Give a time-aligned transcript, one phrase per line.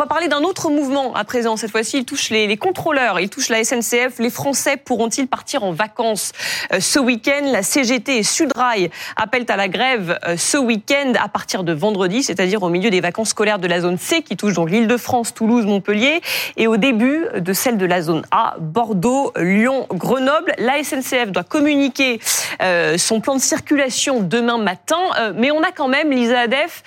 [0.00, 1.58] va parler d'un autre mouvement à présent.
[1.58, 4.18] Cette fois-ci, il touche les, contrôleurs, il touche la SNCF.
[4.18, 6.32] Les Français pourront-ils partir en vacances
[6.72, 7.42] euh, ce week-end?
[7.52, 12.22] La CGT et Sudrail appellent à la grève euh, ce week-end à partir de vendredi,
[12.22, 15.66] c'est-à-dire au milieu des vacances scolaires de la zone C qui touche donc l'Île-de-France, Toulouse,
[15.66, 16.22] Montpellier,
[16.56, 20.54] et au début de celle de la zone A, Bordeaux, Lyon, Grenoble.
[20.56, 22.20] La SNCF doit communiquer
[22.62, 24.96] euh, son plan de circulation demain matin,
[25.34, 26.82] mais on a quand même, Lisa Adef,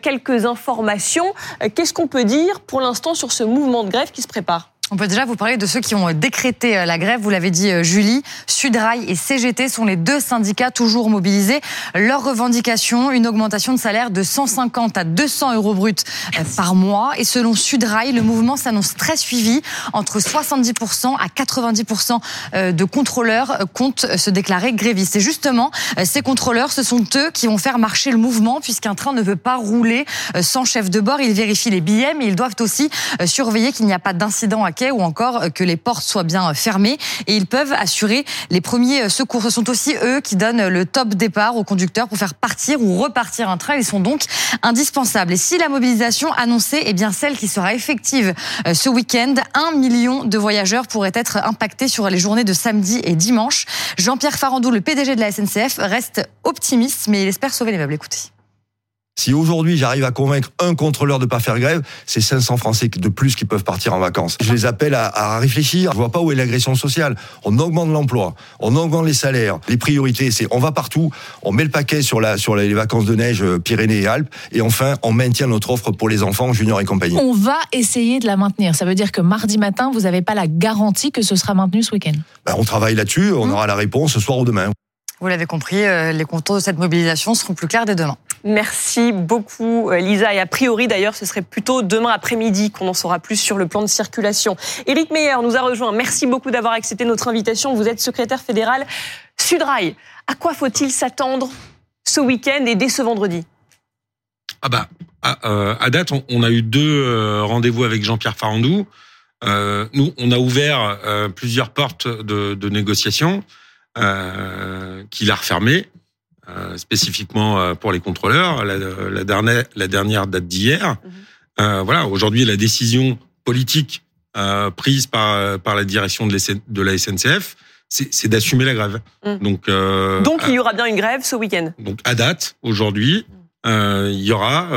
[0.00, 1.34] quelques informations.
[1.74, 4.96] Qu'est-ce qu'on peut dire pour l'instant sur ce mouvement de grève qui se prépare on
[4.96, 7.20] peut déjà vous parler de ceux qui ont décrété euh, la grève.
[7.20, 8.22] Vous l'avez dit, euh, Julie.
[8.46, 11.60] Sudrail et CGT sont les deux syndicats toujours mobilisés.
[11.96, 15.96] Leur revendication, une augmentation de salaire de 150 à 200 euros bruts
[16.38, 17.10] euh, par mois.
[17.18, 19.62] Et selon Sudrail, le mouvement s'annonce très suivi.
[19.94, 25.16] Entre 70% à 90% de contrôleurs comptent se déclarer grévistes.
[25.16, 25.72] Et justement,
[26.04, 29.34] ces contrôleurs, ce sont eux qui vont faire marcher le mouvement puisqu'un train ne veut
[29.34, 30.06] pas rouler
[30.40, 31.20] sans chef de bord.
[31.20, 32.90] Ils vérifient les billets, mais ils doivent aussi
[33.26, 36.52] surveiller qu'il n'y a pas d'incident à quai ou encore que les portes soient bien
[36.54, 39.42] fermées et ils peuvent assurer les premiers secours.
[39.42, 42.98] Ce sont aussi eux qui donnent le top départ aux conducteurs pour faire partir ou
[42.98, 43.76] repartir un train.
[43.76, 44.22] Ils sont donc
[44.62, 45.32] indispensables.
[45.32, 48.34] Et si la mobilisation annoncée est bien celle qui sera effective
[48.66, 53.00] euh, ce week-end, un million de voyageurs pourraient être impactés sur les journées de samedi
[53.04, 53.66] et dimanche.
[53.96, 57.94] Jean-Pierre Farandou, le PDG de la SNCF, reste optimiste, mais il espère sauver les meubles.
[57.94, 58.18] Écoutez.
[59.16, 63.08] Si aujourd'hui j'arrive à convaincre un contrôleur de pas faire grève, c'est 500 Français de
[63.08, 64.36] plus qui peuvent partir en vacances.
[64.40, 65.92] Je les appelle à, réfléchir.
[65.92, 67.14] Je vois pas où est l'agression sociale.
[67.44, 69.60] On augmente l'emploi, on augmente les salaires.
[69.68, 73.04] Les priorités, c'est on va partout, on met le paquet sur la sur les vacances
[73.04, 76.52] de neige euh, Pyrénées et Alpes, et enfin on maintient notre offre pour les enfants,
[76.52, 77.16] juniors et compagnie.
[77.16, 78.74] On va essayer de la maintenir.
[78.74, 81.84] Ça veut dire que mardi matin, vous n'avez pas la garantie que ce sera maintenu
[81.84, 82.14] ce week-end.
[82.44, 83.32] Ben, on travaille là-dessus.
[83.32, 83.52] On mmh.
[83.52, 84.70] aura la réponse ce soir ou demain.
[85.20, 88.16] Vous l'avez compris, euh, les contours de cette mobilisation seront plus clairs dès demain.
[88.44, 90.34] Merci beaucoup euh, Lisa.
[90.34, 93.66] Et a priori d'ailleurs, ce serait plutôt demain après-midi qu'on en saura plus sur le
[93.66, 94.56] plan de circulation.
[94.86, 95.92] Éric Meyer nous a rejoint.
[95.92, 97.74] Merci beaucoup d'avoir accepté notre invitation.
[97.74, 98.86] Vous êtes secrétaire fédéral
[99.38, 99.96] Sudrail.
[100.26, 101.48] À quoi faut-il s'attendre
[102.04, 103.44] ce week-end et dès ce vendredi?
[104.62, 104.88] Ah bah,
[105.22, 108.86] à, euh, date, on, a eu deux rendez-vous avec Jean-Pierre Farandou.
[109.42, 110.98] nous, on a ouvert
[111.34, 112.68] plusieurs portes de, de
[113.96, 115.86] euh, qu'il a refermé
[116.48, 118.64] euh, spécifiquement euh, pour les contrôleurs.
[118.64, 120.96] La, la dernière, la dernière date d'hier.
[121.02, 121.10] Mhm.
[121.60, 124.02] Euh, voilà, aujourd'hui, la décision politique
[124.36, 126.36] euh, prise par par la direction de,
[126.68, 127.56] de la SNCF,
[127.88, 129.00] c'est d'assumer la grève.
[129.24, 129.38] Mhm.
[129.38, 129.70] Donc,
[130.24, 131.72] donc il y aura bien une grève ce week-end.
[131.78, 133.24] Donc à date, aujourd'hui,
[133.64, 134.10] mhm.
[134.12, 134.68] il y aura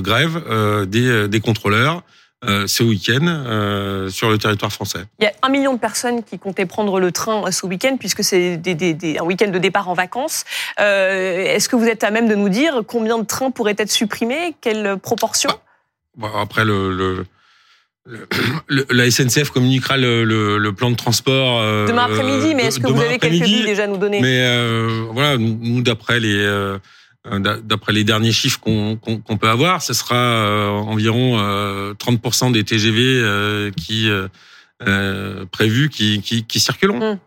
[0.00, 2.02] grève des, des contrôleurs
[2.46, 5.00] euh, ce week-end euh, sur le territoire français.
[5.20, 8.22] Il y a un million de personnes qui comptaient prendre le train ce week-end puisque
[8.24, 10.44] c'est un week-end de départ en vacances.
[10.80, 13.90] Euh, est-ce que vous êtes à même de nous dire combien de trains pourraient être
[13.90, 14.54] supprimés?
[14.60, 15.50] Quelle proportion?
[16.16, 17.24] Bah, Après, le,
[18.68, 22.54] la SNCF communiquera le, plan de transport demain après-midi.
[22.54, 24.20] Mais est-ce que vous avez quelques billes déjà à nous donner?
[24.20, 26.78] Mais voilà, nous d'après les euh,
[27.24, 31.38] d'après les derniers chiffres qu'on peut avoir, ce sera euh, environ
[31.94, 34.10] 30% euh, des TGV qui
[35.50, 37.14] prévus qui, qui, qui circuleront.
[37.14, 37.18] Mmh.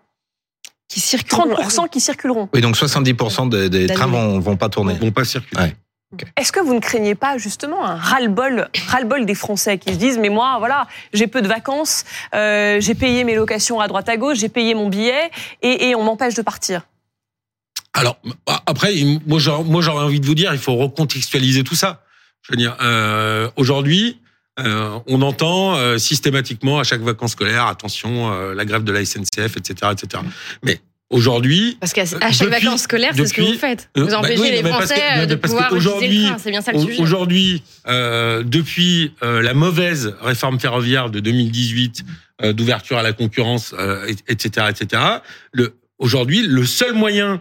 [0.87, 1.53] Qui circuleront.
[1.53, 2.47] 30% qui circuleront.
[2.53, 4.93] Oui, donc 70% des, des trains vont, vont pas tourner.
[4.93, 5.73] Vont pas circuler.
[6.37, 10.29] Est-ce que vous ne craignez pas justement un ras-le-bol, des Français qui se disent mais
[10.29, 14.47] moi voilà j'ai peu de vacances, j'ai payé mes locations à droite à gauche, j'ai
[14.47, 15.31] payé mon billet
[15.63, 16.83] et, et on m'empêche de partir?
[17.97, 18.19] Alors
[18.67, 18.93] après,
[19.25, 22.03] moi j'aurais envie de vous dire, il faut recontextualiser tout ça.
[22.43, 24.19] Je veux dire, euh, aujourd'hui,
[24.59, 29.03] euh, on entend euh, systématiquement à chaque vacances scolaires, attention, euh, la grève de la
[29.03, 30.23] SNCF, etc., etc.
[30.63, 33.89] Mais aujourd'hui, parce qu'à chaque vacances scolaires, c'est ce que vous faites.
[33.95, 36.37] Vous bah empêchez les Français de pouvoir utiliser le train.
[36.37, 37.01] C'est bien ça le sujet.
[37.01, 42.03] Aujourd'hui, depuis la mauvaise réforme ferroviaire de 2018
[42.53, 43.73] d'ouverture à la concurrence,
[44.27, 45.01] etc., etc.
[45.51, 47.37] Le aujourd'hui, le seul moyen euh,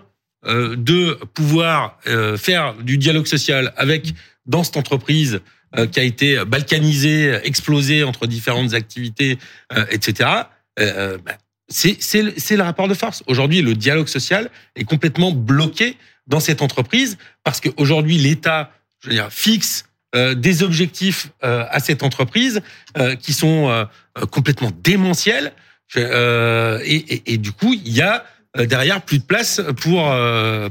[0.46, 4.14] de pouvoir euh, faire du dialogue social avec
[4.46, 5.40] dans cette entreprise
[5.76, 9.38] euh, qui a été balkanisée, explosée entre différentes activités,
[9.90, 10.30] etc.
[10.78, 11.38] Bah,
[11.68, 13.24] c'est le rapport de force.
[13.26, 18.70] Aujourd'hui, le dialogue social est complètement bloqué dans cette entreprise parce qu'aujourd'hui l'État,
[19.30, 22.62] fixe des objectifs à cette entreprise
[23.20, 23.86] qui sont
[24.30, 25.52] complètement démentiels.
[25.96, 28.24] Et, et, du coup, il y a
[28.64, 30.14] derrière plus de place pour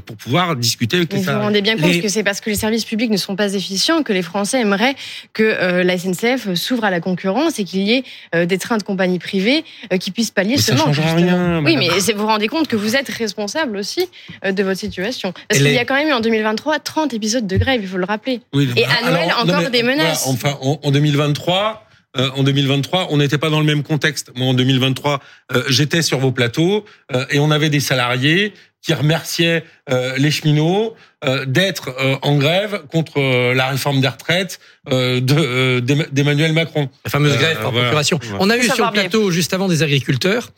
[0.04, 2.56] pour pouvoir discuter avec les Vous vous rendez bien compte que c'est parce que les
[2.56, 4.94] services publics ne sont pas efficients que les Français aimeraient
[5.32, 7.92] que la SNCF s'ouvre à la concurrence et qu'il y
[8.32, 9.64] ait des trains de compagnie privée
[10.00, 10.96] qui puissent pallier ce manque.
[10.96, 14.08] Rien, oui, mais vous vous rendez compte que vous êtes responsable aussi
[14.44, 15.32] de votre situation.
[15.48, 17.98] Parce qu'il y a quand même eu en 2023 30 épisodes de grève, il faut
[17.98, 18.40] le rappeler.
[18.54, 20.26] et à Noël, encore des menaces.
[20.26, 21.85] enfin, en 2023,
[22.16, 24.32] euh, en 2023, on n'était pas dans le même contexte.
[24.34, 25.20] Moi, en 2023,
[25.52, 28.52] euh, j'étais sur vos plateaux euh, et on avait des salariés
[28.86, 30.94] qui remerciait euh, les cheminots
[31.24, 33.20] euh, d'être euh, en grève contre
[33.52, 36.88] la réforme des retraites de d'Emmanuel Macron.
[37.04, 38.20] La fameuse grève par procuration.
[38.38, 40.52] On a eu sur le plateau juste avant des agriculteurs.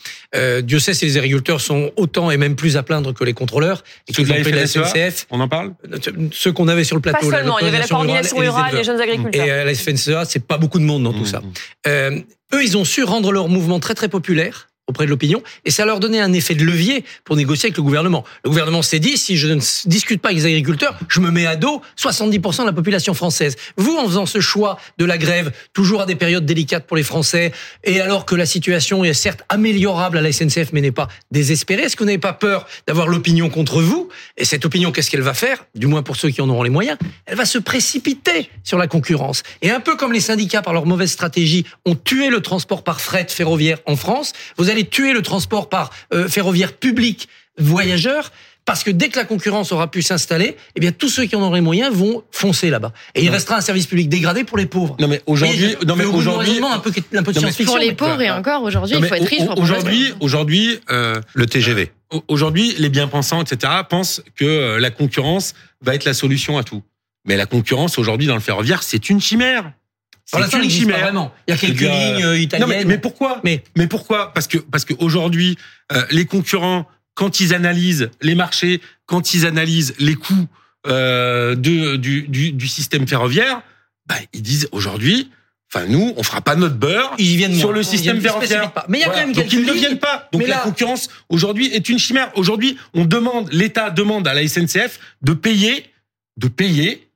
[0.62, 3.82] Dieu sait si les agriculteurs sont autant et même plus à plaindre que les contrôleurs.
[4.08, 5.26] Et que de la, SNCF.
[5.30, 5.72] On en parle?
[6.32, 7.30] Ceux qu'on avait sur le plateau.
[7.30, 9.46] Pas seulement, il y avait la coordination rurale, les, les jeunes agriculteurs.
[9.46, 11.26] Et la FNCEA, c'est pas beaucoup de monde dans tout mmh.
[11.26, 11.40] ça.
[11.86, 15.84] eux, ils ont su rendre leur mouvement très très populaire auprès de l'opinion, et ça
[15.84, 18.24] leur donnait un effet de levier pour négocier avec le gouvernement.
[18.44, 21.46] Le gouvernement s'est dit, si je ne discute pas avec les agriculteurs, je me mets
[21.46, 23.56] à dos 70% de la population française.
[23.76, 27.02] Vous, en faisant ce choix de la grève, toujours à des périodes délicates pour les
[27.02, 27.52] Français,
[27.84, 31.82] et alors que la situation est certes améliorable à la SNCF, mais n'est pas désespérée,
[31.82, 34.08] est-ce que vous n'avez pas peur d'avoir l'opinion contre vous?
[34.36, 35.66] Et cette opinion, qu'est-ce qu'elle va faire?
[35.74, 36.96] Du moins pour ceux qui en auront les moyens,
[37.26, 39.42] elle va se précipiter sur la concurrence.
[39.60, 43.00] Et un peu comme les syndicats, par leur mauvaise stratégie, ont tué le transport par
[43.00, 47.28] fret ferroviaire en France, vous allez tuer le transport par euh, ferroviaire public
[47.58, 48.30] voyageurs
[48.68, 51.40] parce que dès que la concurrence aura pu s'installer, eh bien tous ceux qui en
[51.40, 52.92] auraient moyens vont foncer là-bas.
[53.14, 54.94] Et il restera un service public dégradé pour les pauvres.
[55.00, 57.72] Non mais aujourd'hui, non mais aujourd'hui, un peu, un peu de science-fiction.
[57.72, 59.48] Pour les pauvres et encore aujourd'hui, il faut être riche.
[59.56, 61.90] Aujourd'hui, aujourd'hui, euh, le TGV.
[62.12, 66.82] Euh, aujourd'hui, les bien-pensants, etc., pensent que la concurrence va être la solution à tout.
[67.24, 69.72] Mais la concurrence aujourd'hui dans le ferroviaire, c'est une chimère.
[70.30, 71.00] Pour l'instant, il chimère.
[71.00, 71.32] vraiment.
[71.46, 72.68] Il y a quelques lignes euh, italiennes.
[72.68, 75.56] Non, mais, pourquoi mais, mais pourquoi Parce que parce que aujourd'hui,
[75.92, 80.46] euh, les concurrents, quand ils analysent les marchés, quand ils analysent les coûts
[80.86, 83.62] euh, de du, du, du, système ferroviaire,
[84.06, 85.30] bah, ils disent aujourd'hui.
[85.72, 88.72] Enfin, nous, on fera pas notre beurre ils viennent sur le système ferroviaire.
[88.88, 90.28] Mais il y a quand même Donc ils ne viennent pas.
[90.32, 92.30] Donc la concurrence aujourd'hui est une chimère.
[92.36, 95.84] Aujourd'hui, on demande, l'État demande à la SNCF de payer,
[96.38, 97.10] de payer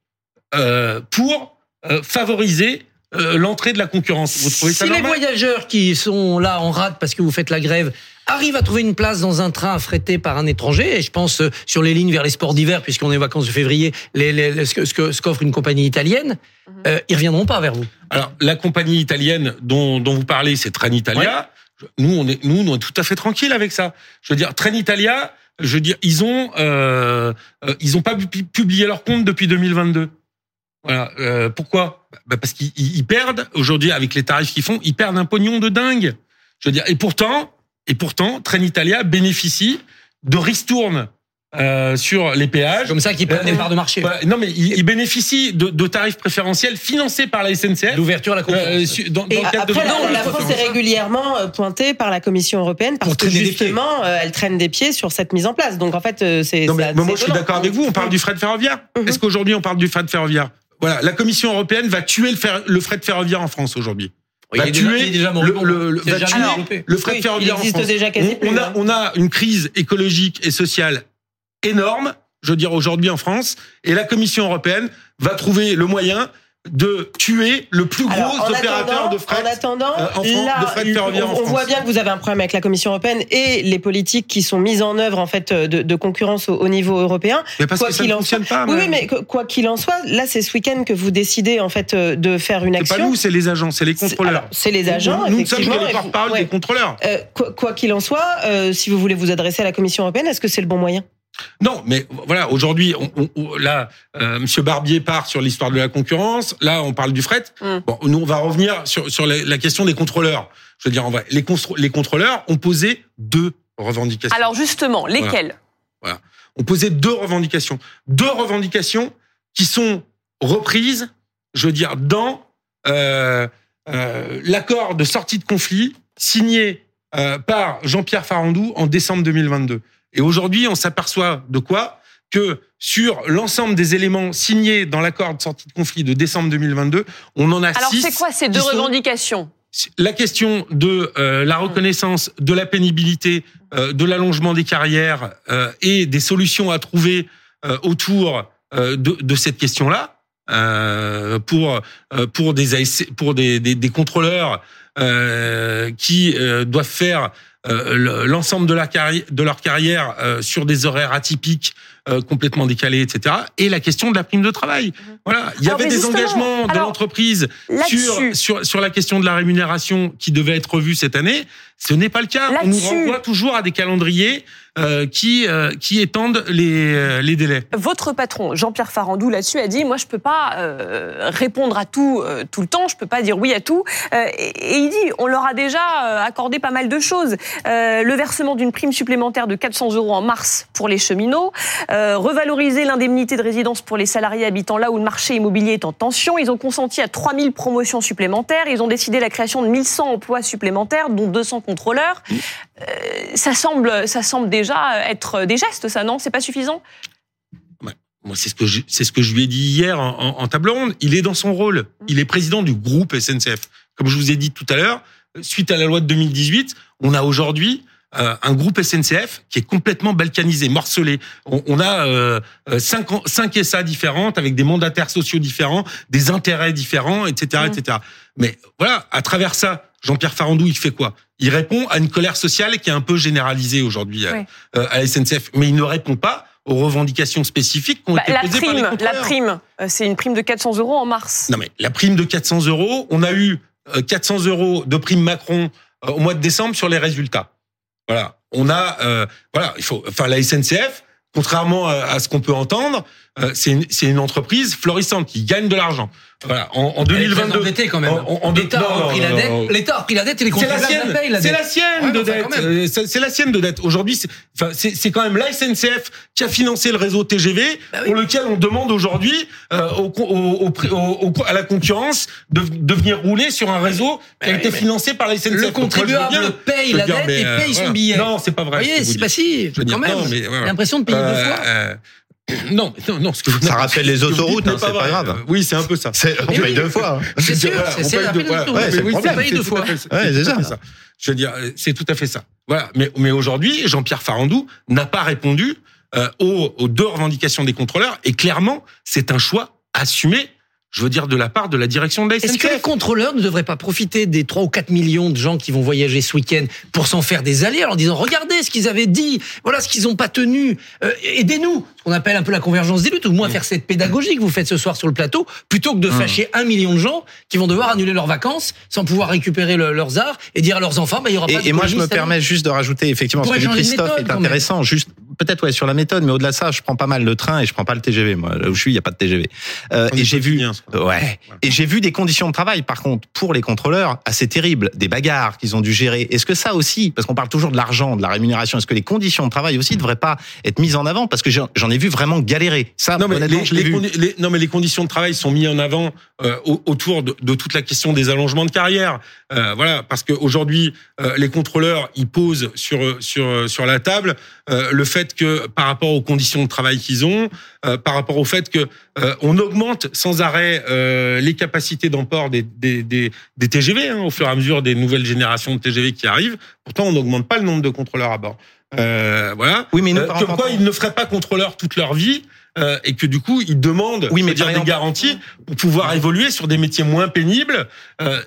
[0.54, 1.56] euh, pour
[1.86, 4.36] euh, favoriser euh, l'entrée de la concurrence.
[4.38, 7.50] Vous trouvez ça Si les voyageurs qui sont là en rade parce que vous faites
[7.50, 7.92] la grève
[8.26, 11.40] arrivent à trouver une place dans un train affrété par un étranger, et je pense
[11.40, 14.64] euh, sur les lignes vers les sports d'hiver, puisqu'on est vacances de février, les, les,
[14.64, 16.74] ce qu'offre une compagnie italienne, mhm.
[16.86, 17.84] euh, ils reviendront pas vers vous.
[18.10, 21.50] Alors la compagnie italienne dont, dont vous parlez, c'est Trenitalia.
[21.98, 23.92] Nous, on est, nous, on est tout à fait tranquille avec ça.
[24.22, 27.32] Je veux dire, Trenitalia, je veux dire, ils ont, euh,
[27.64, 28.16] euh ils ont pas
[28.52, 30.08] publié leur compte depuis 2022.
[30.84, 31.10] Voilà.
[31.18, 32.08] Euh, pourquoi?
[32.26, 35.68] Bah Parce qu'ils perdent, aujourd'hui, avec les tarifs qu'ils font, ils perdent un pognon de
[35.68, 36.14] dingue.
[36.58, 37.52] Je veux dire, et pourtant,
[37.86, 39.80] et pourtant, Trenitalia bénéficie
[40.22, 41.08] de ristournes
[41.54, 42.88] euh, sur les péages.
[42.88, 44.02] Comme ça, qu'ils prennent des parts de marché.
[44.24, 47.96] non, mais ils, bénéficient de, de, tarifs préférentiels financés par la SNCF.
[47.96, 48.98] L'ouverture à la concurrence.
[49.00, 53.16] Euh, dans, dans après, la, France est régulièrement euh, pointée par la Commission européenne parce
[53.16, 55.76] que justement, euh, elle traîne des pieds sur cette mise en place.
[55.76, 56.64] Donc en fait, c'est.
[56.64, 57.84] Non, mais, moi, je suis d'accord avec vous.
[57.84, 58.78] On parle du fret ferroviaire.
[58.98, 59.08] Mhm.
[59.08, 60.48] Est-ce qu'aujourd'hui, on parle du fret ferroviaire?
[60.82, 64.10] Voilà, la Commission européenne va tuer le, le fret ferroviaire en France aujourd'hui.
[64.52, 65.90] Va tuer le,
[66.86, 67.86] le, fret ferroviaire en France.
[67.86, 68.10] Déjà
[68.42, 71.04] on, a, on a une crise écologique et sociale
[71.62, 74.90] énorme, je veux dire aujourd'hui en France, et la Commission européenne
[75.20, 76.28] va trouver le moyen
[76.70, 81.32] de tuer le plus gros opérateur de fret en attendant, euh, de fret ferroviaire on,
[81.32, 81.46] en France.
[81.46, 84.28] On voit bien que vous avez un problème avec la Commission européenne et les politiques
[84.28, 87.42] qui sont mises en œuvre en fait de, de concurrence au, niveau européen.
[87.58, 88.66] Mais parce quoi que ça ne fonctionne pas.
[88.68, 91.94] Oui, mais quoi qu'il en soit, là c'est ce week-end que vous décidez en fait
[91.94, 92.94] euh, de faire une action.
[92.94, 94.44] C'est pas nous, c'est les agents, c'est les contrôleurs.
[94.52, 95.24] C'est les agents.
[95.26, 96.96] Nous, nous ne sommes que les porte-parole des contrôleurs.
[97.04, 97.18] Euh,
[97.56, 100.40] quoi qu'il en soit, euh, si vous voulez vous adresser à la Commission européenne, est-ce
[100.40, 101.02] que c'est le bon moyen?
[101.60, 102.94] Non, mais voilà, aujourd'hui,
[103.58, 106.54] là, euh, Monsieur Barbier part sur l'histoire de la concurrence.
[106.60, 107.44] Là, on parle du fret.
[107.60, 107.78] Mm.
[107.86, 110.50] Bon, nous, on va revenir sur, sur la, question des contrôleurs.
[110.78, 111.44] Je veux dire, en vrai, les,
[111.76, 114.36] les contrôleurs ont posé deux revendications.
[114.36, 115.56] Alors justement, lesquelles?
[116.02, 116.20] Voilà.
[116.56, 117.78] On posé deux revendications.
[118.06, 119.12] Deux revendications
[119.54, 120.02] qui sont
[120.40, 121.10] reprises,
[121.54, 122.46] je veux dire, dans
[122.86, 123.48] euh,
[123.88, 126.84] euh, l'accord de sortie de conflit signé
[127.14, 129.80] euh, par Jean-Pierre Farandou en décembre 2022.
[130.12, 131.98] Et aujourd'hui, on s'aperçoit de quoi?
[132.30, 137.04] Que sur l'ensemble des éléments signés dans l'accord de sortie de conflit de décembre 2022,
[137.36, 139.50] on en a Alors c'est quoi ces deux revendications?
[139.96, 143.42] La question de euh, la reconnaissance de la pénibilité,
[143.72, 147.28] euh, de l'allongement des carrières euh, et des solutions à trouver
[147.84, 150.16] autour de, de, cette question-là
[151.46, 151.80] pour
[152.32, 152.82] pour des
[153.16, 154.60] pour des, des, des contrôleurs
[155.96, 156.34] qui
[156.66, 157.30] doivent faire
[157.64, 161.74] l'ensemble de, la carrière, de leur carrière sur des horaires atypiques
[162.28, 163.34] complètement décalés, etc.
[163.58, 164.86] Et la question de la prime de travail.
[164.86, 165.18] Mhm.
[165.24, 167.48] Voilà, il y avait des engagements de l'entreprise
[167.86, 171.46] sur, sur sur la question de la rémunération qui devait être revue cette année.
[171.84, 172.48] Ce n'est pas le cas.
[172.62, 174.44] On nous renvoie toujours à des calendriers
[174.78, 177.62] euh, qui euh, qui étendent les euh, les délais.
[177.76, 180.56] Votre patron Jean-Pierre Farandou là-dessus a dit moi je peux pas
[181.28, 184.88] répondre à tout tout le temps, je peux pas dire oui à tout et, il
[184.88, 185.80] dit on leur a déjà
[186.24, 187.36] accordé pas mal de choses.
[187.66, 191.52] le versement d'une prime supplémentaire de 400 euros en mars pour les cheminots,
[191.90, 195.92] revaloriser l'indemnité de résidence pour les salariés habitant là où le marché immobilier est en
[195.92, 196.38] tension.
[196.38, 198.68] Ils ont consenti à 3000 promotions supplémentaires.
[198.68, 202.22] Ils ont décidé la création de 1100 emplois supplémentaires, dont 200 contrôleurs.
[203.34, 206.18] ça semble ça semble déjà être des gestes, ça, non?
[206.18, 206.82] C'est pas suffisant?
[208.24, 210.48] Moi, c'est ce que je, c'est ce que je lui ai dit hier en, en,
[210.48, 210.94] table ronde.
[211.00, 211.86] Il est dans son rôle.
[212.06, 213.68] Il est président du groupe SNCF.
[213.96, 215.02] Comme je vous ai dit tout à l'heure,
[215.40, 219.66] suite à la loi de 2018, on a aujourd'hui euh, un groupe SNCF qui est
[219.66, 221.18] complètement balkanisé, morcelé.
[221.46, 222.40] On, on a euh,
[222.78, 227.98] cinq, cinq SA différentes avec des mandataires sociaux différents, des intérêts différents, etc., etc.
[228.36, 231.14] Mais voilà, à travers ça, Jean-Pierre Farandou, il fait quoi?
[231.38, 234.42] Il répond à une colère sociale qui est un peu généralisée aujourd'hui euh,
[234.76, 238.22] euh, à la SNCF, mais il ne répond pas aux revendications spécifiques qui ont bah,
[238.26, 241.06] été posées prime, par les La prime, euh, c'est une prime de 400 euros en
[241.06, 241.48] mars.
[241.50, 243.58] Non mais la prime de 400 euros, on a eu
[244.06, 245.70] 400 euros de prime Macron
[246.06, 247.50] au mois de décembre sur les résultats.
[248.08, 251.02] Voilà, on a, voilà, il faut, enfin la SNCF,
[251.34, 253.04] contrairement à, ce qu'on peut entendre,
[253.54, 256.10] c'est une, une entreprise florissante qui gagne de l'argent.
[256.44, 257.72] Voilà, en, en 2022.
[257.88, 258.14] quand même.
[258.56, 259.70] L'État a pris la dette.
[259.70, 261.16] L'État a pris la dette et les C'est la sienne.
[261.40, 263.06] C'est la sienne de dette.
[263.06, 263.80] C'est la sienne de dette.
[263.80, 264.18] Aujourd'hui,
[264.72, 267.62] c'est quand même la SNCF qui a financé le réseau TGV
[267.92, 270.72] bah pour lequel on demande aujourd'hui euh, au, au,
[271.26, 275.14] au, à la concurrence de, de venir rouler sur un réseau qui a été financé
[275.14, 275.52] par la SNCF.
[275.52, 278.16] Le contribuable paye la dette et paye son billet.
[278.16, 278.78] Non, c'est pas vrai.
[278.78, 279.72] Vous voyez, c'est pas si.
[279.88, 280.18] Quand même.
[280.66, 281.96] L'impression de payer deux euh, fois.
[282.50, 283.32] Euh, non, non, non.
[283.32, 285.44] Ce que ça rappelle les autoroutes, hein, c'est pas, grave.
[285.48, 286.12] Oui, c'est un peu ça.
[286.48, 287.20] On paye deux fois.
[287.20, 287.26] Hein.
[287.38, 287.70] C'est sûr,
[288.02, 288.66] c'est deux fois.
[288.68, 289.84] On paye deux fois.
[289.86, 290.78] c'est ça.
[291.18, 292.44] Je veux dire, c'est tout à fait ça.
[292.66, 292.90] Voilà.
[292.96, 295.76] Mais, mais aujourd'hui, Jean-Pierre Farandou n'a pas répondu
[296.16, 298.18] euh, aux, aux deux revendications des contrôleurs.
[298.24, 300.48] Et clairement, c'est un choix assumé
[300.92, 302.50] je veux dire de la part de la direction de la SNCF.
[302.50, 305.56] Est-ce que les contrôleurs ne devraient pas profiter des 3 ou 4 millions de gens
[305.56, 308.88] qui vont voyager ce week-end pour s'en faire des alliés en disant regardez ce qu'ils
[308.88, 312.52] avaient dit, voilà ce qu'ils n'ont pas tenu, euh, aidez-nous, ce qu'on appelle un peu
[312.52, 314.94] la convergence des luttes, ou au moins faire cette pédagogie que vous faites ce soir
[314.94, 316.12] sur le plateau, plutôt que de mmh.
[316.12, 320.18] fâcher un million de gens qui vont devoir annuler leurs vacances sans pouvoir récupérer leurs
[320.18, 321.96] arts et dire à leurs enfants, bah, il y aura pas et, Et moi je
[321.96, 325.08] me permets juste de rajouter effectivement ce que dit Christophe est intéressant, juste
[325.38, 327.60] peut-être ouais sur la méthode, mais au-delà de ça, je prends pas mal le train
[327.60, 328.36] et je prends pas le TGV.
[328.36, 329.48] Moi, là où je suis, il y a pas de TGV.
[329.92, 330.62] Euh, et j'ai vu,
[330.94, 334.90] ouais, et j'ai vu des conditions de travail, par contre, pour les contrôleurs, assez terribles,
[334.94, 336.28] des bagarres qu'ils ont dû gérer.
[336.30, 338.94] Est-ce que ça aussi, parce qu'on parle toujours de l'argent, de la rémunération, est-ce que
[338.94, 341.26] les conditions de travail aussi devraient pas être mises en avant?
[341.26, 342.92] Parce que j'en ai vu vraiment galérer.
[342.96, 346.12] Ça, non, mais les, non, mais les conditions de travail sont mises en avant
[346.42, 349.20] euh, autour de, de, toute la question des allongements de carrière.
[349.52, 350.92] Euh, voilà, parce qu'aujourd'hui,
[351.36, 354.36] les contrôleurs, ils posent sur sur sur la table
[354.68, 357.48] le fait que par rapport aux conditions de travail qu'ils ont,
[357.84, 358.88] euh, par rapport au fait que
[359.18, 360.84] euh, on augmente sans arrêt
[361.40, 364.94] les capacités d'emport des, des, des, des TGV hein, au fur et à mesure des
[364.94, 366.56] nouvelles générations de TGV qui arrivent.
[366.84, 368.56] Pourtant, on n'augmente pas le nombre de contrôleurs à bord.
[368.92, 369.88] voilà.
[369.92, 372.42] Oui, mais nous, quoi, ils ne feraient pas contrôleurs toute leur vie.
[373.04, 376.68] et que du coup ils demandent oui, mais dire des garanties pour pouvoir évoluer sur
[376.68, 377.86] des métiers moins pénibles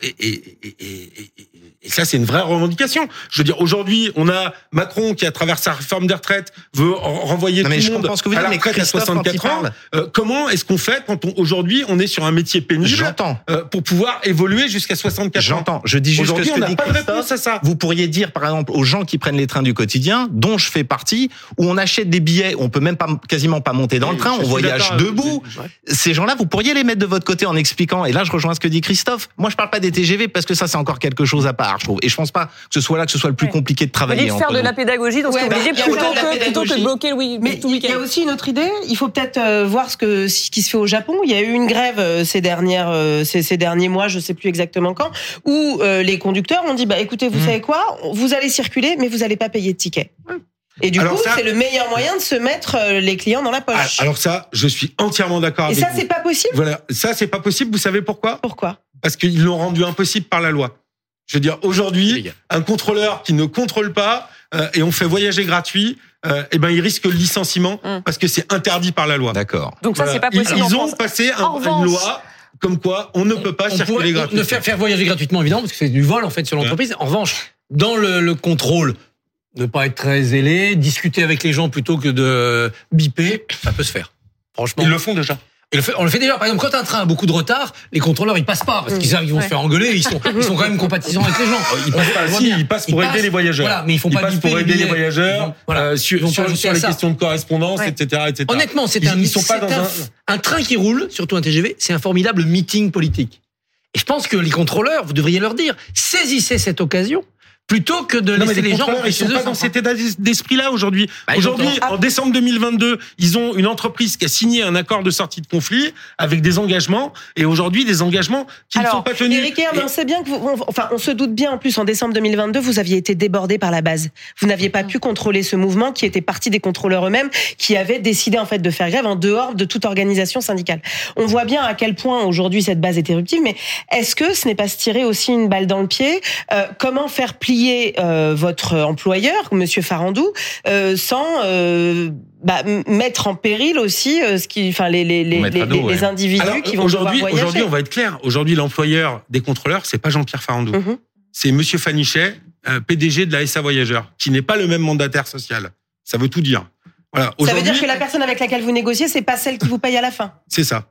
[0.01, 1.54] et, et, et,
[1.85, 3.07] et ça, c'est une vraie revendication.
[3.29, 6.91] Je veux dire, aujourd'hui, on a Macron qui, à travers sa réforme des retraites, veut
[6.91, 9.63] renvoyer tout le monde à la retraite à 64 ans.
[9.93, 13.15] Euh, comment est-ce qu'on fait quand aujourd'hui on est sur un métier pénible
[13.49, 15.45] euh, pour pouvoir évoluer jusqu'à 64 ans?
[15.45, 15.81] J'entends.
[15.85, 17.59] Je dis juste que ce que dit Christophe, à ça.
[17.63, 20.71] vous pourriez dire, par exemple, aux gens qui prennent les trains du quotidien, dont je
[20.71, 24.11] fais partie, où on achète des billets, on peut même pas quasiment pas monter dans
[24.11, 25.43] le train, on voyage debout.
[25.87, 28.05] Ces gens-là, vous pourriez les mettre de votre côté en expliquant.
[28.05, 29.29] Et là, je rejoins ce que dit Christophe.
[29.37, 31.74] Moi, je parle pas des TGV parce que ça, c'est encore quelque chose à part
[31.79, 31.99] je trouve.
[32.01, 33.91] Et je pense pas que ce soit là que ce soit le plus compliqué de
[33.91, 34.29] travailler.
[34.29, 37.59] Vous faire de la pédagogie ce que plutôt, que, plutôt que de bloquer le, Mais
[37.63, 38.69] il y a aussi une autre idée.
[38.87, 41.15] Il faut peut-être euh, voir ce que ce qui se fait au Japon.
[41.23, 44.19] Il y a eu une grève euh, ces dernières euh, ces, ces derniers mois, je
[44.19, 45.11] sais plus exactement quand,
[45.45, 47.45] où les conducteurs ont dit bah écoutez, vous hmm.
[47.45, 50.11] savez quoi, vous allez circuler, mais vous allez pas payer de ticket.
[50.81, 54.01] Et du coup, c'est le meilleur moyen de se mettre les clients dans la poche.
[54.01, 55.83] Alors ça, je suis entièrement d'accord avec vous.
[55.83, 57.71] Et ça, c'est pas possible Voilà, ça, c'est pas possible.
[57.71, 58.39] Vous savez pourquoi?
[58.41, 58.79] Pourquoi?
[59.01, 60.77] Parce qu'ils l'ont rendu impossible par la loi.
[61.27, 65.43] Je veux dire, aujourd'hui, un contrôleur qui ne contrôle pas euh, et on fait voyager
[65.45, 68.01] gratuit, euh, eh ben il risque le licenciement hum.
[68.03, 69.33] parce que c'est interdit par la loi.
[69.33, 69.75] D'accord.
[69.81, 70.59] Donc ça, c'est pas possible.
[70.59, 72.21] Ils, ont passé une loi
[72.59, 74.39] comme quoi on ne peut pas circuler gratuitement.
[74.39, 76.95] Ne faire, faire voyager gratuitement, évidemment, parce que c'est du vol en fait sur l'entreprise.
[76.99, 78.95] En revanche, dans le, le contrôle,
[79.57, 83.83] ne pas être très zélé, discuter avec les gens plutôt que de biper, ça peut
[83.83, 84.11] se faire.
[84.53, 84.83] Franchement.
[84.83, 85.37] Ils le font déjà.
[85.75, 86.35] Et le fait, on le fait déjà.
[86.37, 88.97] Par exemple, quand un train a beaucoup de retard, les contrôleurs ils passent pas parce
[88.97, 89.91] qu'ils savent qu'ils vont se faire engueuler.
[89.93, 91.59] Ils sont, ils sont quand même compatissants avec les gens.
[91.85, 92.27] Ils passent pas.
[92.37, 93.65] Si, ils passent pour aider les voyageurs.
[93.67, 95.53] Voilà, mais ils font pas passent pour aider les voyageurs.
[95.65, 95.81] Voilà.
[95.81, 97.89] euh, sur, Ils sur, les questions de correspondance, Ouais.
[97.89, 98.45] etc., etc.
[98.47, 101.07] Honnêtement, c'est Ils- un, ils sont pas c'est dans un, un- un train qui roule,
[101.09, 103.41] surtout un TGV, c'est un formidable meeting politique.
[103.93, 107.21] Et je pense que les contrôleurs, vous devriez leur dire, saisissez cette occasion
[107.67, 109.75] plutôt que de Non, laisser les les gens ils chez sont eux pas dans cet
[109.75, 111.09] état d'esprit-là aujourd'hui.
[111.27, 115.09] Bah, Aujourd'hui, en décembre 2022, ils ont une entreprise qui a signé un accord de
[115.09, 119.13] sortie de conflit avec des engagements, et aujourd'hui, des engagements qui ne Alors, sont pas
[119.15, 119.39] tenus.
[119.39, 121.57] Éric Herbe, Et- on sait bien que vous, on- enfin, on se doute bien en
[121.57, 124.09] plus en décembre 2022, vous aviez été débordé par la base.
[124.39, 127.99] Vous n'aviez pas pu contrôler ce mouvement qui était parti des contrôleurs eux-mêmes, qui avaient
[127.99, 130.81] décidé en fait de faire grève en dehors de toute organisation syndicale.
[131.15, 133.55] On voit bien à quel point aujourd'hui cette base est éruptive, mais
[133.91, 136.21] est-ce que ce n'est pas se tirer aussi une balle dans le pied?
[136.53, 137.54] Euh, Comment faire plier
[137.99, 140.31] euh, votre employeur, Monsieur Farandou,
[140.67, 142.09] euh, sans euh,
[142.43, 145.67] bah, mettre en péril aussi euh, ce qui, enfin, les, les, les, Mettre à les-
[145.67, 146.03] dos, les ouais.
[146.03, 148.19] individus Alors, qui vont aujourd'hui, aujourd'hui, on va être clair.
[148.23, 150.73] Aujourd'hui, l'employeur des contrôleurs, c'est pas Jean-Pierre Farandou.
[150.73, 150.97] Mhm.
[151.31, 152.35] C'est Monsieur Fanichet,
[152.67, 155.69] euh, PDG de la SA Voyageurs, qui n'est pas le même mandataire social.
[156.03, 156.65] Ça veut tout dire.
[157.13, 157.33] Voilà.
[157.45, 159.79] Ça veut dire que la personne avec laquelle vous négociez, c'est pas celle qui vous
[159.79, 160.33] paye à la fin.
[160.47, 160.87] c'est ça.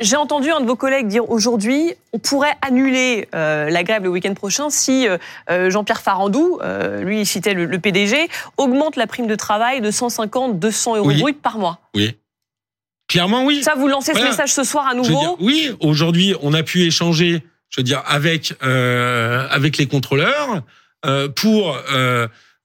[0.00, 4.08] J'ai entendu un de vos collègues dire aujourd'hui, on pourrait annuler euh, la grève le
[4.10, 5.18] week-end prochain si euh,
[5.50, 9.80] euh, Jean-Pierre Farandou, euh, lui il citait le, le PDG, augmente la prime de travail
[9.80, 11.20] de 150, 200 euros Oui.
[11.20, 11.80] brut par mois.
[11.94, 12.16] Oui.
[13.08, 13.62] Clairement, oui.
[13.62, 14.26] Ça, vous lancez Voilà.
[14.26, 17.84] ce message ce soir à nouveau dire, oui, aujourd'hui, on a pu échanger, je veux
[17.84, 20.62] dire, avec avec les contrôleurs
[21.36, 21.76] pour,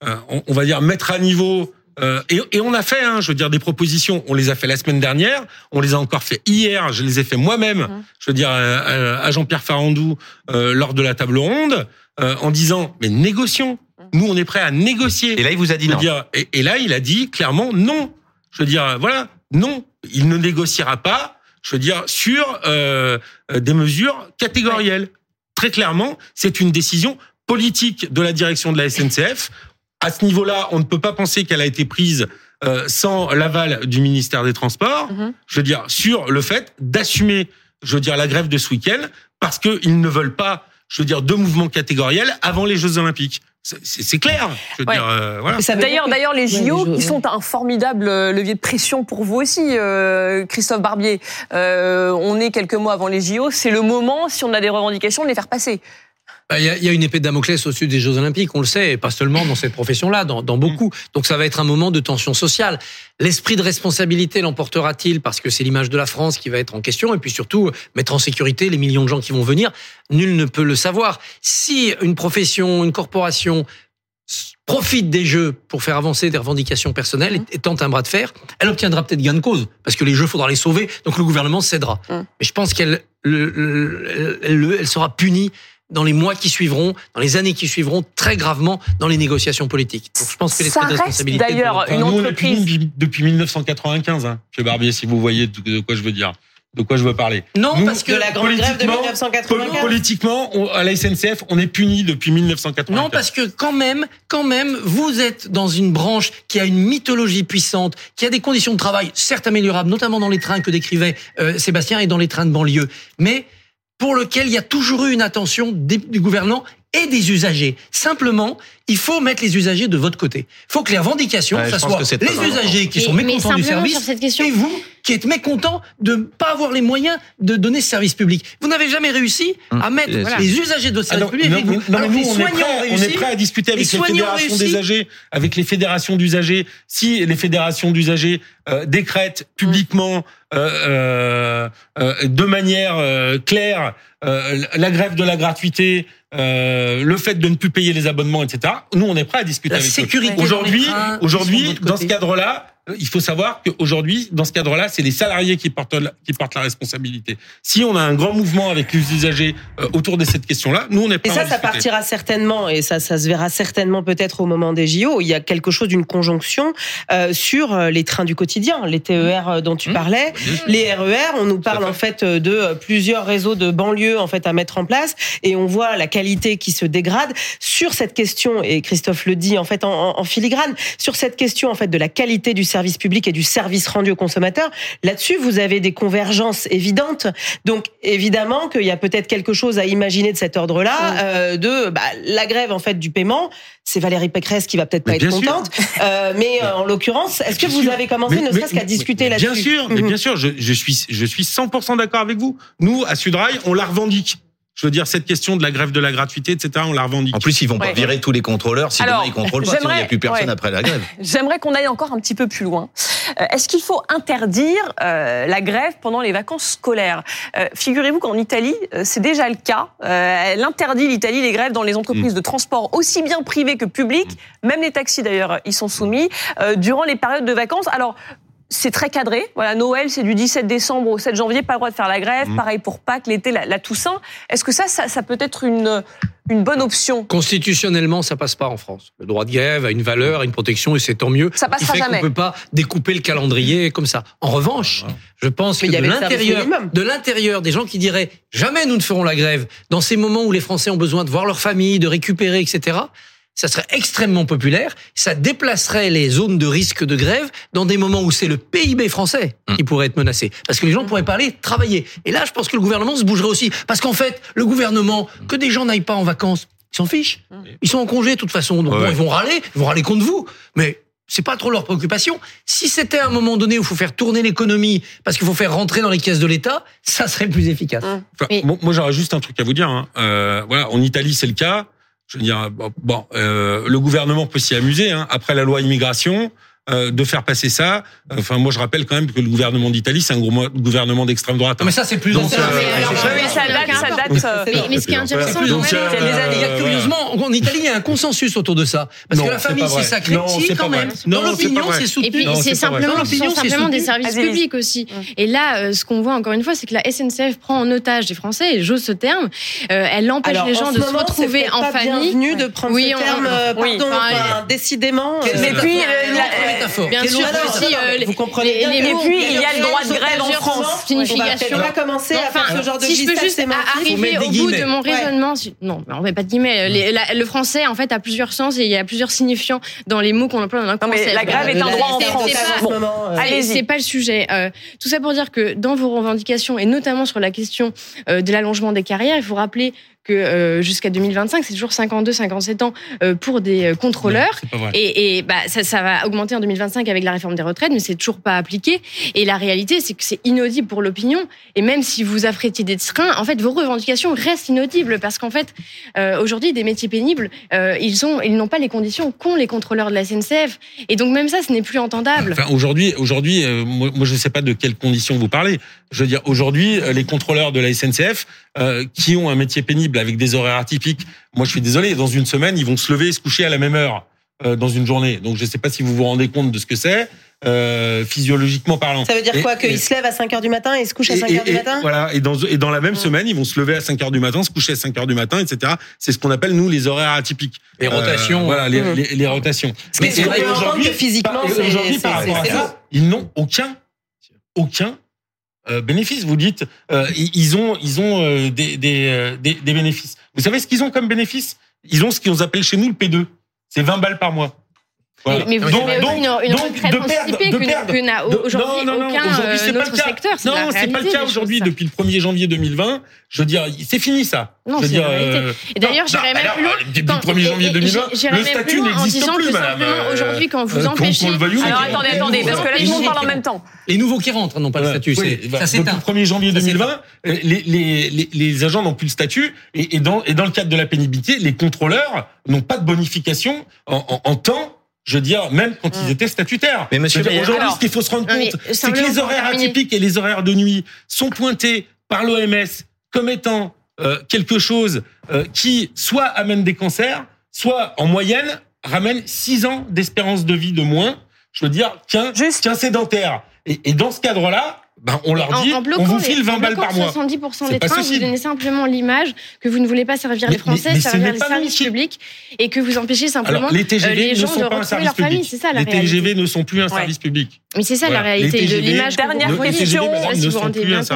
[0.01, 1.73] on, on va dire, mettre à niveau.
[1.99, 4.23] Euh, et, et on a fait, hein, je veux dire, des propositions.
[4.27, 5.43] On les a fait la semaine dernière.
[5.71, 6.93] On les a encore fait hier.
[6.93, 7.79] Je les ai fait moi-même.
[7.79, 8.03] Mhm.
[8.19, 10.17] Je veux dire, euh, à Jean-Pierre Farandou
[10.51, 11.87] euh, lors de la table ronde,
[12.19, 13.79] euh, en disant, mais négocions.
[14.13, 15.39] Nous, on est prêts à négocier.
[15.39, 16.01] Et là, il vous a dit Je veux non.
[16.01, 18.13] dire, et, et là, il a dit clairement non.
[18.51, 21.39] Je veux dire, euh, voilà, non, il ne négociera pas.
[21.61, 23.17] Je veux dire sur euh,
[23.51, 25.09] euh, des mesures catégorielles.
[25.55, 29.51] Très clairement, c'est une décision politique de la direction de la SNCF.
[29.99, 32.27] À ce niveau-là, on ne peut pas penser qu'elle a été prise
[32.63, 35.11] euh, sans l'aval du ministère des Transports.
[35.11, 35.33] Mhm.
[35.47, 37.47] Je veux dire sur le fait d'assumer,
[37.83, 38.99] je veux dire la grève de ce week-end
[39.39, 43.41] parce qu'ils ne veulent pas, je veux dire, de mouvements catégoriels avant les Jeux Olympiques.
[43.83, 44.49] C'est- clair.
[44.77, 44.95] Je veux Ouais.
[44.95, 45.57] dire, euh, voilà.
[45.75, 49.59] D'ailleurs, d'ailleurs, les JO, qui sont un formidable euh, levier de pression pour vous aussi,
[49.77, 51.19] euh, Christophe Barbier.
[51.53, 54.69] Euh, on est quelques mois avant les JO, c'est le moment, si on a des
[54.69, 55.81] revendications, de les faire passer.
[56.49, 58.55] Bah, Il y, a, il y a une épée de Damoclès au-dessus des Jeux Olympiques,
[58.55, 60.91] on le sait, et pas seulement dans cette profession-là, dans, dans beaucoup.
[61.13, 62.79] Donc ça va être un moment de tension sociale.
[63.19, 66.79] L'esprit de responsabilité l'emportera-t-il parce que c'est l'image de la France qui va être en
[66.81, 69.71] question, et puis surtout mettre en sécurité les millions de gens qui vont venir?
[70.09, 71.19] Nul ne peut le savoir.
[71.41, 73.65] Si une profession, une corporation
[74.65, 78.07] profite des jeux pour faire avancer des revendications personnelles et, et tente un bras de
[78.09, 81.17] fer, elle obtiendra peut-être gain de cause parce que les jeux faudra les sauver, donc
[81.17, 82.01] le gouvernement cédera.
[82.09, 82.13] Mm.
[82.39, 85.51] Mais je pense qu'elle le- le- elle, elle sera punie
[85.89, 89.67] dans les mois qui suivront, dans les années qui suivront, très gravement dans les négociations
[89.67, 90.11] politiques.
[90.19, 91.45] Donc je pense que les Ça traits de reste responsabilité.
[91.47, 95.47] d'ailleurs de- une Enfin, entreprise- punis depuis- depuis 1995, hein, Monsieur Barbier, si vous voyez
[95.47, 96.33] de quoi je veux dire,
[96.75, 97.43] de quoi je veux parler.
[97.57, 99.81] Non, Nous, parce que de la grande grève de politiquement, 1995.
[99.81, 102.95] Politiquement, on- à la SNCF, on est puni depuis 1995.
[103.03, 106.77] Non, parce que quand même, quand même, vous êtes dans une branche qui a une
[106.77, 110.69] mythologie puissante, qui a des conditions de travail certes améliorables, notamment dans les trains que
[110.69, 113.45] décrivait euh, Sébastien et dans les trains de banlieue, mais
[113.97, 117.75] pour lequel il y a toujours eu une attention des- du gouvernement et des usagers.
[117.91, 118.57] Simplement,
[118.87, 120.45] il faut mettre les usagers de votre côté.
[120.69, 123.63] Il faut que les revendications, Ouais, ça soit les usagers qui Mais- sont mécontents du
[123.63, 127.17] service sur cette question- et vous qui êtes mécontents de ne pas avoir les moyens
[127.39, 128.43] de donner ce service public.
[128.61, 130.37] Vous n'avez jamais réussi à mettre voilà.
[130.37, 131.81] les usagers de votre service public non, avec vous.
[131.89, 133.03] non, Alors nous, les on est, prêt, on réussi.
[133.05, 136.65] est prêt à discuter avec Les fédérations d'usagers, avec les fédérations d'usagers.
[136.87, 141.69] Si les fédérations d'usagers euh, décrètent publiquement, euh, euh,
[141.99, 143.93] euh, de manière euh, claire,
[144.25, 148.43] euh, la grève de la gratuité, euh, le fait de ne plus payer les abonnements,
[148.43, 148.73] etc.
[148.93, 150.85] Nous, on est prêt à discuter La avec sécurité Aujourd'hui,
[151.21, 152.67] aujourd'hui, dans ce cadre-là,
[152.99, 156.55] il faut savoir qu'aujourd'hui, dans ce cadre-là, c'est les salariés qui portent la, qui portent
[156.55, 157.37] la responsabilité.
[157.63, 161.03] Si on a un grand mouvement avec les usagers euh, autour de cette question-là, nous,
[161.03, 164.39] on est prêt Et ça, ça partira certainement, et ça, ça se verra certainement peut-être
[164.41, 165.19] au moment des JO.
[165.21, 166.73] Il y a quelque chose d'une conjonction
[167.11, 170.33] euh, sur euh, les trains du quotidien, les TER euh, dont tu parlais,
[170.67, 171.37] les RER.
[171.39, 174.53] On nous parle en fait euh, de euh, plusieurs réseaux de banlieues en fait à
[174.53, 178.63] mettre en place, et on voit la qualité qui se dégrade sur cette question.
[178.63, 181.87] Et Christophe le dit en fait en, en- en filigrane sur cette question en fait
[181.87, 184.69] de la qualité du service service public et du service rendu aux consommateurs.
[185.03, 187.25] Là-dessus, vous avez des convergences évidentes.
[187.65, 191.89] Donc, évidemment qu'il y a peut-être quelque chose à imaginer de cet ordre-là, euh, de
[191.89, 193.49] bah, la grève en fait du paiement.
[193.83, 197.57] C'est Valérie Pécresse qui va peut-être pas être contente, euh, mais euh, en l'occurrence, est-ce
[197.57, 200.07] que vous avez commencé ne serait-ce qu'à discuter là-dessus Bien sûr, mais mhm.
[200.07, 202.57] bien sûr, je, je suis je suis 100% d'accord avec vous.
[202.79, 204.37] Nous, à Sudrail, on la revendique.
[204.77, 207.35] Je veux dire, cette question de la grève de la gratuité, etc., on la revendique.
[207.35, 209.87] En plus, ils vont pas virer tous les contrôleurs si demain ils contrôlent pas, il
[209.87, 211.01] n'y a plus personne après la grève.
[211.19, 212.89] J'aimerais qu'on aille encore un petit peu plus loin.
[213.41, 217.23] Euh, est-ce qu'il faut interdire euh, la grève pendant les vacances scolaires?
[217.57, 219.89] Euh, Figurez-vous qu'en Italie, c'est déjà le cas.
[219.99, 222.37] elle interdit l'Italie les grèves dans les entreprises mm.
[222.37, 224.37] de transport, aussi bien privées que publiques.
[224.61, 224.67] Mm.
[224.67, 226.29] Même les taxis, d'ailleurs, y sont soumis
[226.75, 227.87] durant les périodes de vacances.
[227.87, 228.15] Alors,
[228.69, 229.45] c'est très cadré.
[229.55, 232.19] Voilà, Noël, c'est du 17 décembre au 7 janvier, pas le droit de faire la
[232.19, 232.49] grève.
[232.49, 232.55] Mmh.
[232.55, 234.19] Pareil pour Pâques, l'été, la, Toussaint.
[234.49, 236.03] Est-ce que ça, ça, peut être une,
[236.49, 237.23] une bonne option?
[237.23, 239.13] Constitutionnellement, ça passe pas en France.
[239.19, 241.49] Le droit de grève a une valeur, une protection, et c'est tant mieux.
[241.55, 242.17] Ça passera fait jamais.
[242.17, 244.23] On peut pas découper le calendrier comme ça.
[244.41, 245.05] En revanche,
[245.37, 249.23] je pense que de l'intérieur, de l'intérieur, des gens qui diraient jamais nous ne ferons
[249.23, 252.07] la grève dans ces moments où les Français ont besoin de voir leur famille, de
[252.07, 252.97] récupérer, etc
[253.57, 258.21] ça serait extrêmement populaire, ça déplacerait les zones de risque de grève dans des moments
[258.21, 259.85] où c'est le PIB français qui mm.
[259.85, 260.51] pourrait être menacé.
[260.67, 262.05] Parce que les gens pourraient pas aller travailler.
[262.23, 263.71] Et là, je pense que le gouvernement se bougerait aussi.
[263.87, 267.45] Parce qu'en fait, le gouvernement, que des gens n'aillent pas en vacances, ils s'en fichent.
[267.49, 267.55] Mm.
[267.81, 268.83] Ils sont en congé de toute façon.
[268.83, 270.45] Donc bon, ils vont râler, ils vont râler contre vous.
[270.75, 272.39] Mais c'est pas trop leur préoccupation.
[272.67, 275.73] Si c'était un moment donné où il faut faire tourner l'économie parce qu'il faut faire
[275.73, 278.03] rentrer dans les caisses de l'État, ça serait plus efficace.
[278.63, 279.89] Moi, j'aurais juste un truc à vous dire.
[279.89, 280.07] Hein.
[280.15, 281.87] Euh, voilà, en Italie, c'est le cas
[282.27, 282.69] je veux dire,
[283.01, 285.11] bon, euh, le gouvernement peut s'y amuser.
[285.11, 285.27] Hein.
[285.29, 286.51] Après la loi immigration,
[286.89, 288.05] euh, de faire passer ça.
[288.31, 291.81] Enfin, moi, je rappelle quand même que le gouvernement d'Italie, c'est un gouvernement d'extrême droite.
[291.83, 292.59] mais ça, c'est plus ancien.
[292.73, 294.85] mais, ça date, ça date.
[294.89, 298.85] Mais, ce qui est intéressant, curieusement, en Italie, il y a un consensus autour de
[298.85, 299.09] ça.
[299.27, 300.37] Parce que la famille, c'est sacré.
[300.47, 301.09] Si, quand même.
[301.25, 302.27] Dans l'opinion, c'est soutenu.
[302.27, 305.07] Et puis, c'est simplement, simplement des services publics aussi.
[305.35, 308.27] Et là, ce qu'on voit encore une fois, c'est que la SNCF prend en otage
[308.27, 309.49] des Français, et j'ose ce terme.
[309.89, 312.55] Elle empêche les gens de se retrouver en famille.
[312.55, 315.41] De prendre ce terme, pardon, décidément.
[315.59, 315.99] Mais puis,
[317.09, 317.95] Bien sûr aussi.
[317.95, 318.91] Euh, vous comprenez bien.
[318.91, 321.05] Et puis, il y a le droit de grève en France.
[321.05, 321.77] Signification.
[321.77, 323.61] On va commencer à faire ce genre de Si je peux juste
[323.95, 325.53] arriver au bout de mon raisonnement.
[325.81, 326.89] Non, on met pas de guillemets.
[327.33, 330.33] Le français, en fait, a plusieurs sens et il y a plusieurs signifiants dans les
[330.33, 331.33] mots qu'on emploie dans un conseil.
[331.33, 332.51] La grève est un droit en France.
[333.61, 334.47] C'est pas le sujet.
[334.51, 337.93] Euh, tout ça pour dire que dans vos revendications et notamment sur la question
[338.29, 339.93] euh, de l'allongement des carrières, il faut rappeler
[340.27, 344.59] que euh, jusqu'à 2025, c'est toujours 52, 57 ans euh, pour des euh, contrôleurs.
[344.93, 347.99] et, et bah, ça, ça, va augmenter en 2025 avec la réforme des retraites, mais
[347.99, 349.01] c'est toujours pas appliqué.
[349.35, 351.39] Et la réalité, c'est que c'est inaudible pour l'opinion.
[351.75, 355.49] Et même si vous affrétez des trains, en fait, vos revendications restent inaudibles parce qu'en
[355.49, 355.73] fait,
[356.41, 360.15] aujourd'hui, des métiers pénibles, ils ont, ils n'ont pas les conditions qu'ont les contrôleurs de
[360.15, 360.79] la SNCF.
[361.09, 362.53] Et donc même ça, ce n'est plus entendable.
[362.53, 365.79] Enfin, aujourd'hui, aujourd'hui, moi, moi, je ne sais pas de quelles conditions vous parlez.
[366.11, 368.47] Je veux dire, aujourd'hui, les contrôleurs de la SNCF
[369.13, 371.27] qui ont un métier pénible avec des horaires atypiques.
[371.55, 373.69] Moi, je suis désolé, dans une semaine, ils vont se lever et se coucher à
[373.69, 374.25] la même heure
[374.65, 375.37] euh, dans une journée.
[375.37, 377.29] Donc, je ne sais pas si vous vous rendez compte de ce que c'est.
[377.65, 379.23] Euh, physiologiquement parlant.
[379.23, 381.29] Ça veut dire quoi Qu'ils se lèvent à 5 heures du matin et se couchent
[381.29, 383.63] à 5 heures du matin Voilà, et dans, et dans la même semaine, ils vont
[383.63, 385.93] se lever à 5 heures du matin, se coucher à 5 heures du matin, etc.
[386.17, 387.75] C'est ce qu'on appelle, nous, les horaires atypiques.
[387.99, 388.61] Les rotations.
[388.61, 389.93] Euh, voilà, les, les, les, rotations.
[390.21, 391.83] Mais c'est vrai aujourd'hui, physiquement, c'est
[393.11, 393.95] ils n'ont aucun,
[394.75, 395.11] aucun euh,
[396.01, 396.43] bénéfices.
[396.45, 400.35] Vous dites, euh, ils ont, ils ont euh, des, des, des, des, bénéfices.
[400.55, 403.13] Vous savez ce qu'ils ont comme bénéfice Ils ont ce qu'on appelle chez nous le
[403.13, 403.45] P2.
[403.89, 404.75] C'est 20 balles par mois.
[405.45, 410.57] Mais vous avez une, une retraite anticipée que, n'a aujourd'hui aucun euh, autre secteur.
[410.65, 411.79] Non, c'est pas le cas aujourd'hui.
[411.79, 414.75] Depuis le 1er janvier 2020, je veux dire, c'est fini ça.
[414.87, 415.57] Non, c'est la réalité.
[415.57, 416.91] Euh, et d'ailleurs, j'irais même plus loin.
[417.13, 418.21] Depuis le 1er janvier 2020,
[418.51, 420.03] le statut n'existe plus, madame.
[420.33, 421.47] Aujourd'hui, quand vous empêchez...
[421.47, 423.83] Alors attendez, attendez, parce que là, tout le monde parle en même temps.
[424.07, 425.35] Les nouveaux qui rentrent n'ont pas le statut.
[425.35, 429.75] Ça Depuis le 1er janvier 2020, les agents n'ont plus le statut.
[429.93, 434.96] Et dans le cadre de la pénibilité, les contrôleurs n'ont pas de bonification en temps
[435.27, 437.07] je veux dire, même quand ils étaient statutaires.
[437.11, 440.19] Mais monsieur, aujourd'hui, ce qu'il faut se rendre compte, c'est que les horaires atypiques et
[440.19, 442.87] les horaires de nuit sont pointés par l'OMS
[443.31, 449.43] comme étant euh, quelque chose euh, qui soit amène des cancers, soit en moyenne ramène
[449.45, 451.37] 6 ans d'espérance de vie de moins,
[451.73, 453.63] je veux dire, qu'un sédentaire.
[453.85, 457.13] Et, et dans ce cadre-là, ben, on leur dit, on vous file 20 balles par
[457.13, 457.31] mois.
[457.31, 461.19] 70% des trains, vous donnez simplement l'image que vous ne voulez pas servir les Français,
[461.19, 462.39] servir les services publics,
[462.77, 465.65] et que vous empêchez simplement les, TGV euh, les gens de retrouver leur famille.
[465.65, 467.81] C'est ça la Les TGV ne sont plus un service public.
[467.95, 469.35] Mais c'est ça la réalité de l'image.
[469.35, 470.29] Dernière question,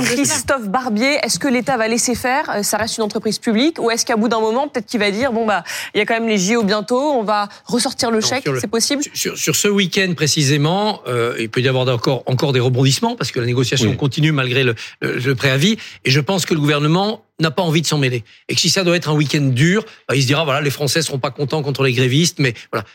[0.04, 3.90] Christophe Barbier, est-ce que l'État va laisser faire euh, Ça reste une entreprise publique ou
[3.90, 5.64] est-ce qu'à bout d'un moment, peut-être qu'il va dire bon bah
[5.96, 9.04] il y a quand même les JO bientôt, on va ressortir le chèque, c'est possible?
[9.14, 13.40] Sur, ce week-end précisément, euh, il peut y avoir encore encore des rebondissements parce que
[13.40, 17.64] la négociation continue malgré le, le, préavis et je pense que le gouvernement n'a pas
[17.64, 18.24] envie de s'en mêler.
[18.50, 20.70] Et que si ça doit être un week-end dur, bah, il se dira voilà les
[20.70, 22.86] Français seront pas contents contre les grévistes, mais voilà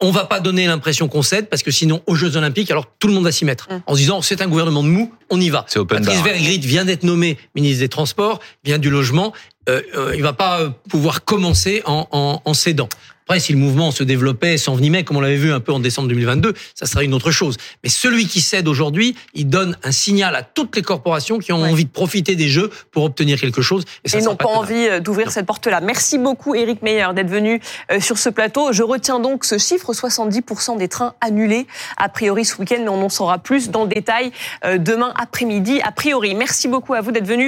[0.00, 3.08] on va pas donner l'impression qu'on cède parce que sinon aux Jeux Olympiques, alors tout
[3.08, 3.82] le monde va s'y mettre mm.
[3.86, 5.66] en se disant c'est un gouvernement de mou, on y va.
[5.88, 9.32] Patrice Vergrit vient d'être nommé ministre des Transports, vient du logement,
[9.68, 12.88] euh, euh, il va pas pouvoir commencer en, en, en cédant.
[13.28, 16.08] Après, si le mouvement se développait, s'envenimait, comme on l'avait vu un peu en décembre
[16.08, 17.58] 2022, ça serait une autre chose.
[17.84, 21.62] Mais celui qui cède aujourd'hui, il donne un signal à toutes les corporations qui ont
[21.62, 23.84] envie de profiter des jeux pour obtenir quelque chose.
[24.04, 25.82] Et, ça n'ont pas, envie euh, d'ouvrir cette porte-là.
[25.82, 27.60] Merci beaucoup, Éric Meyer, d'être venu
[27.92, 28.72] euh, sur ce plateau.
[28.72, 31.66] Je retiens donc ce chiffre 70% des trains annulés,
[31.98, 34.32] a priori ce week-end, mais on en saura plus dans le détail
[34.64, 36.34] euh, demain après-midi, a priori.
[36.34, 37.46] Merci beaucoup à vous d'être venu.